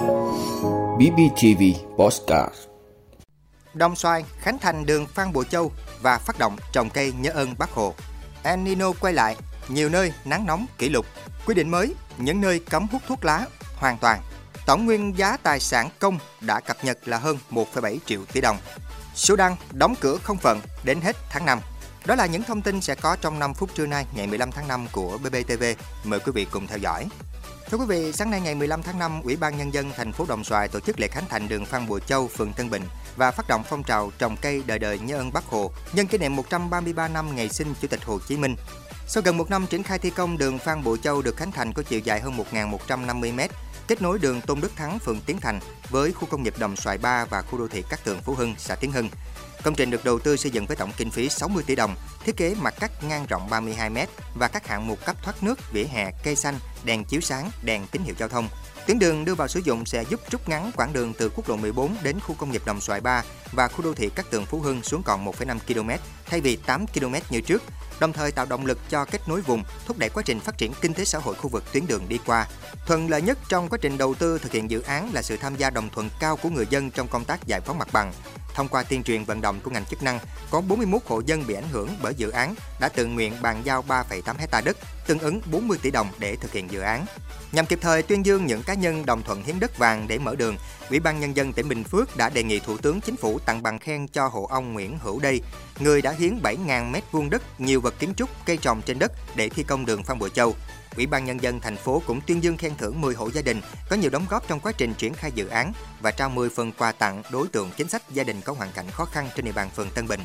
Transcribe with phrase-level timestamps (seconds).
[0.00, 1.62] BBTV
[1.98, 2.54] Postcard
[3.74, 7.54] Đông xoài, khánh thành đường Phan Bội Châu và phát động trồng cây nhớ ơn
[7.58, 7.94] Bác Hồ.
[8.42, 9.36] El Nino quay lại,
[9.68, 11.06] nhiều nơi nắng nóng kỷ lục.
[11.46, 14.20] Quy định mới, những nơi cấm hút thuốc lá hoàn toàn.
[14.66, 18.56] Tổng nguyên giá tài sản công đã cập nhật là hơn 1,7 triệu tỷ đồng.
[19.14, 21.60] Sudan đóng cửa không phận đến hết tháng 5.
[22.06, 24.68] Đó là những thông tin sẽ có trong 5 phút trưa nay ngày 15 tháng
[24.68, 25.64] 5 của BBTV.
[26.04, 27.08] Mời quý vị cùng theo dõi.
[27.70, 30.26] Thưa quý vị, sáng nay ngày 15 tháng 5, Ủy ban Nhân dân thành phố
[30.28, 32.82] Đồng Xoài tổ chức lễ khánh thành đường Phan Bội Châu, phường Tân Bình
[33.16, 36.18] và phát động phong trào trồng cây đời đời nhớ ơn Bác Hồ nhân kỷ
[36.18, 38.56] niệm 133 năm ngày sinh Chủ tịch Hồ Chí Minh.
[39.12, 41.72] Sau gần một năm triển khai thi công, đường Phan Bội Châu được khánh thành
[41.72, 43.40] có chiều dài hơn 1.150 m,
[43.88, 45.60] kết nối đường Tôn Đức Thắng, phường Tiến Thành
[45.90, 48.54] với khu công nghiệp Đồng Xoài 3 và khu đô thị Cát Tường Phú Hưng,
[48.58, 49.08] xã Tiến Hưng.
[49.62, 52.36] Công trình được đầu tư xây dựng với tổng kinh phí 60 tỷ đồng, thiết
[52.36, 53.98] kế mặt cắt ngang rộng 32 m
[54.34, 57.86] và các hạng mục cấp thoát nước, vỉa hè, cây xanh, đèn chiếu sáng, đèn
[57.86, 58.48] tín hiệu giao thông.
[58.90, 61.56] Tuyến đường đưa vào sử dụng sẽ giúp rút ngắn quãng đường từ quốc lộ
[61.56, 64.60] 14 đến khu công nghiệp Đồng Xoài 3 và khu đô thị Cát Tường Phú
[64.60, 65.90] Hưng xuống còn 1,5 km
[66.26, 67.62] thay vì 8 km như trước,
[68.00, 70.72] đồng thời tạo động lực cho kết nối vùng, thúc đẩy quá trình phát triển
[70.80, 72.46] kinh tế xã hội khu vực tuyến đường đi qua.
[72.86, 75.56] Thuận lợi nhất trong quá trình đầu tư thực hiện dự án là sự tham
[75.56, 78.12] gia đồng thuận cao của người dân trong công tác giải phóng mặt bằng.
[78.54, 80.18] Thông qua tuyên truyền vận động của ngành chức năng,
[80.50, 83.84] có 41 hộ dân bị ảnh hưởng bởi dự án đã tự nguyện bàn giao
[83.88, 84.76] 3,8 hecta đất,
[85.06, 87.06] tương ứng 40 tỷ đồng để thực hiện dự án.
[87.52, 90.34] Nhằm kịp thời tuyên dương những cá nhân đồng thuận hiến đất vàng để mở
[90.34, 90.56] đường,
[90.90, 93.62] Ủy ban nhân dân tỉnh Bình Phước đã đề nghị Thủ tướng Chính phủ tặng
[93.62, 95.40] bằng khen cho hộ ông Nguyễn Hữu Đây,
[95.78, 99.48] người đã hiến 7.000 m2 đất, nhiều vật kiến trúc, cây trồng trên đất để
[99.48, 100.54] thi công đường Phan Bội Châu.
[100.96, 103.60] Ủy ban nhân dân thành phố cũng tuyên dương khen thưởng 10 hộ gia đình
[103.90, 106.72] có nhiều đóng góp trong quá trình triển khai dự án và trao 10 phần
[106.72, 109.52] quà tặng đối tượng chính sách gia đình có hoàn cảnh khó khăn trên địa
[109.52, 110.20] bàn phường Tân Bình.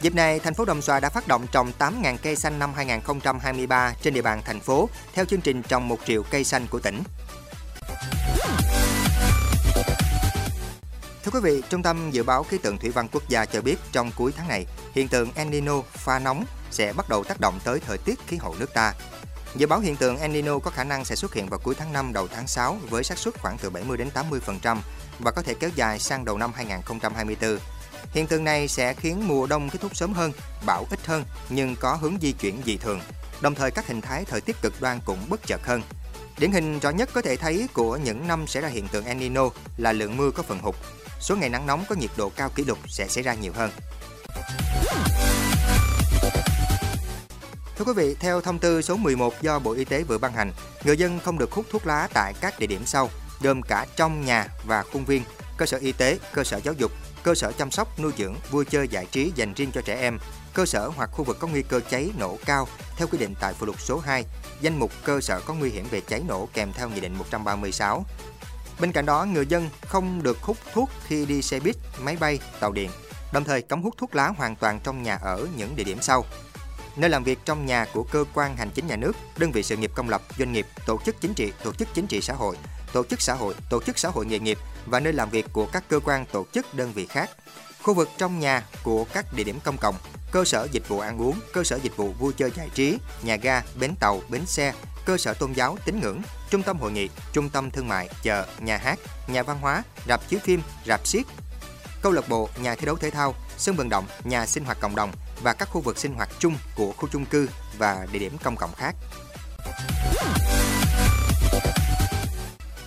[0.00, 3.94] Dịp này, thành phố Đồng Xoài đã phát động trồng 8.000 cây xanh năm 2023
[4.02, 7.02] trên địa bàn thành phố theo chương trình trồng 1 triệu cây xanh của tỉnh.
[11.24, 13.76] Thưa quý vị, Trung tâm Dự báo Khí tượng Thủy văn Quốc gia cho biết
[13.92, 17.60] trong cuối tháng này, hiện tượng El Nino pha nóng sẽ bắt đầu tác động
[17.64, 18.94] tới thời tiết khí hậu nước ta.
[19.56, 21.92] Dự báo hiện tượng El Nino có khả năng sẽ xuất hiện vào cuối tháng
[21.92, 24.76] 5 đầu tháng 6 với xác suất khoảng từ 70 đến 80%
[25.18, 27.58] và có thể kéo dài sang đầu năm 2024.
[28.10, 30.32] Hiện tượng này sẽ khiến mùa đông kết thúc sớm hơn,
[30.66, 33.00] bão ít hơn nhưng có hướng di chuyển dị thường.
[33.40, 35.82] Đồng thời các hình thái thời tiết cực đoan cũng bất chợt hơn.
[36.38, 39.16] Điển hình rõ nhất có thể thấy của những năm xảy ra hiện tượng El
[39.16, 40.74] Nino là lượng mưa có phần hụt.
[41.20, 43.70] Số ngày nắng nóng có nhiệt độ cao kỷ lục sẽ xảy ra nhiều hơn.
[47.76, 50.52] Thưa quý vị, theo thông tư số 11 do Bộ Y tế vừa ban hành,
[50.84, 53.10] người dân không được hút thuốc lá tại các địa điểm sau,
[53.40, 55.22] gồm cả trong nhà và khuôn viên,
[55.56, 56.92] cơ sở y tế, cơ sở giáo dục,
[57.22, 60.18] cơ sở chăm sóc, nuôi dưỡng, vui chơi giải trí dành riêng cho trẻ em,
[60.54, 63.54] cơ sở hoặc khu vực có nguy cơ cháy nổ cao theo quy định tại
[63.58, 64.24] phụ lục số 2,
[64.60, 68.04] danh mục cơ sở có nguy hiểm về cháy nổ kèm theo Nghị định 136.
[68.80, 72.38] Bên cạnh đó, người dân không được hút thuốc khi đi xe buýt, máy bay,
[72.60, 72.90] tàu điện,
[73.32, 76.24] đồng thời cấm hút thuốc lá hoàn toàn trong nhà ở những địa điểm sau.
[76.96, 79.76] Nơi làm việc trong nhà của cơ quan hành chính nhà nước, đơn vị sự
[79.76, 82.56] nghiệp công lập, doanh nghiệp, tổ chức chính trị, tổ chức chính trị xã hội,
[82.92, 85.66] tổ chức xã hội, tổ chức xã hội nghề nghiệp và nơi làm việc của
[85.66, 87.30] các cơ quan tổ chức đơn vị khác.
[87.82, 89.94] Khu vực trong nhà của các địa điểm công cộng,
[90.32, 93.36] cơ sở dịch vụ ăn uống, cơ sở dịch vụ vui chơi giải trí, nhà
[93.36, 94.72] ga, bến tàu, bến xe,
[95.04, 98.46] cơ sở tôn giáo, tín ngưỡng, trung tâm hội nghị, trung tâm thương mại, chợ,
[98.58, 101.26] nhà hát, nhà văn hóa, rạp chiếu phim, rạp xiếc,
[102.02, 104.96] câu lạc bộ, nhà thi đấu thể thao, sân vận động, nhà sinh hoạt cộng
[104.96, 107.48] đồng và các khu vực sinh hoạt chung của khu chung cư
[107.78, 108.94] và địa điểm công cộng khác.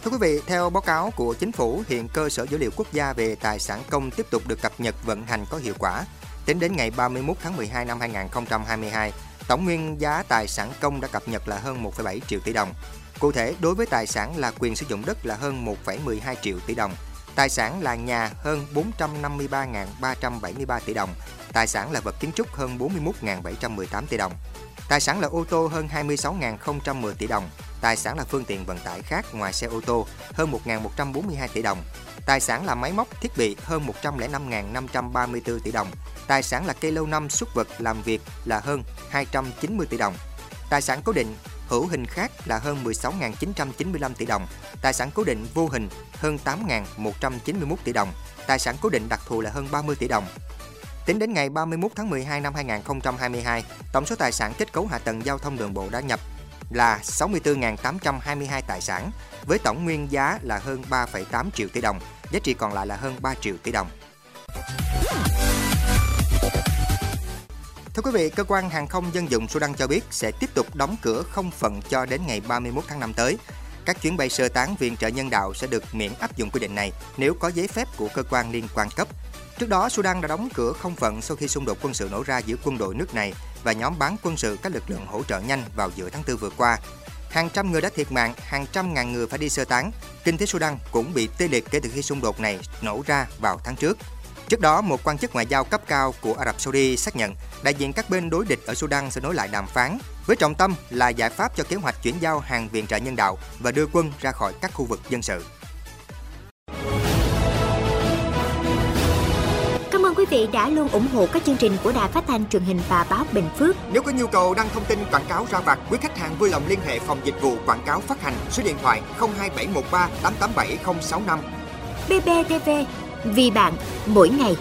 [0.04, 2.94] Thưa quý vị, theo báo cáo của chính phủ, hiện cơ sở dữ liệu quốc
[2.94, 6.06] gia về tài sản công tiếp tục được cập nhật vận hành có hiệu quả.
[6.46, 9.14] Tính đến ngày 31 tháng 12 năm 2022,
[9.48, 12.74] tổng nguyên giá tài sản công đã cập nhật là hơn 1,7 triệu tỷ đồng.
[13.20, 16.60] Cụ thể, đối với tài sản là quyền sử dụng đất là hơn 1,12 triệu
[16.60, 16.92] tỷ đồng,
[17.36, 18.66] tài sản là nhà hơn
[19.00, 21.10] 453.373 tỷ đồng,
[21.54, 24.34] tài sản là vật kiến trúc hơn 41.718 tỷ đồng,
[24.90, 27.50] tài sản là ô tô hơn 26.010 tỷ đồng,
[27.82, 31.62] tài sản là phương tiện vận tải khác ngoài xe ô tô hơn 1.142 tỷ
[31.62, 31.84] đồng,
[32.26, 35.88] tài sản là máy móc thiết bị hơn 105.534 tỷ đồng,
[36.28, 40.14] tài sản là cây lâu năm súc vật làm việc là hơn 290 tỷ đồng,
[40.70, 41.36] tài sản cố định
[41.70, 44.48] hữu hình khác là hơn 16.995 tỷ đồng,
[44.82, 48.14] tài sản cố định vô hình hơn 8.191 tỷ đồng,
[48.48, 50.26] tài sản cố định đặc thù là hơn 30 tỷ đồng.
[51.06, 53.64] Tính đến ngày 31 tháng 12 năm 2022,
[53.94, 56.20] tổng số tài sản kết cấu hạ tầng giao thông đường bộ đã nhập
[56.70, 59.12] là 64.822 tài sản,
[59.46, 62.00] với tổng nguyên giá là hơn 3,8 triệu tỷ đồng,
[62.32, 63.88] giá trị còn lại là hơn 3 triệu tỷ đồng.
[68.00, 70.76] Thưa quý vị, cơ quan hàng không dân dụng Sudan cho biết sẽ tiếp tục
[70.76, 73.38] đóng cửa không phận cho đến ngày 31 tháng 5 tới.
[73.86, 76.60] Các chuyến bay sơ tán viện trợ nhân đạo sẽ được miễn áp dụng quy
[76.60, 79.08] định này nếu có giấy phép của cơ quan liên quan cấp.
[79.60, 82.24] Trước đó, Sudan đã đóng cửa không phận sau khi xung đột quân sự nổ
[82.24, 85.24] ra giữa quân đội nước này và nhóm bán quân sự các lực lượng hỗ
[85.24, 86.78] trợ nhanh vào giữa tháng 4 vừa qua.
[87.30, 89.92] Hàng trăm người đã thiệt mạng, hàng trăm ngàn người phải đi sơ tán.
[90.24, 93.28] Kinh tế Sudan cũng bị tê liệt kể từ khi xung đột này nổ ra
[93.40, 93.98] vào tháng trước.
[94.50, 97.36] Trước đó, một quan chức ngoại giao cấp cao của Ả Rập Saudi xác nhận
[97.64, 100.56] đại diện các bên đối địch ở Sudan sẽ nối lại đàm phán với trọng
[100.56, 103.72] tâm là giải pháp cho kế hoạch chuyển giao hàng viện trợ nhân đạo và
[103.72, 105.46] đưa quân ra khỏi các khu vực dân sự.
[109.92, 112.50] Cảm ơn quý vị đã luôn ủng hộ các chương trình của Đài Phát thanh
[112.50, 113.76] truyền hình và báo Bình Phước.
[113.92, 116.50] Nếu có nhu cầu đăng thông tin quảng cáo ra vặt, quý khách hàng vui
[116.50, 121.40] lòng liên hệ phòng dịch vụ quảng cáo phát hành số điện thoại 02713 887065.
[122.10, 122.70] BBTV,
[123.24, 123.74] vì bạn,
[124.06, 124.56] mỗi ngày.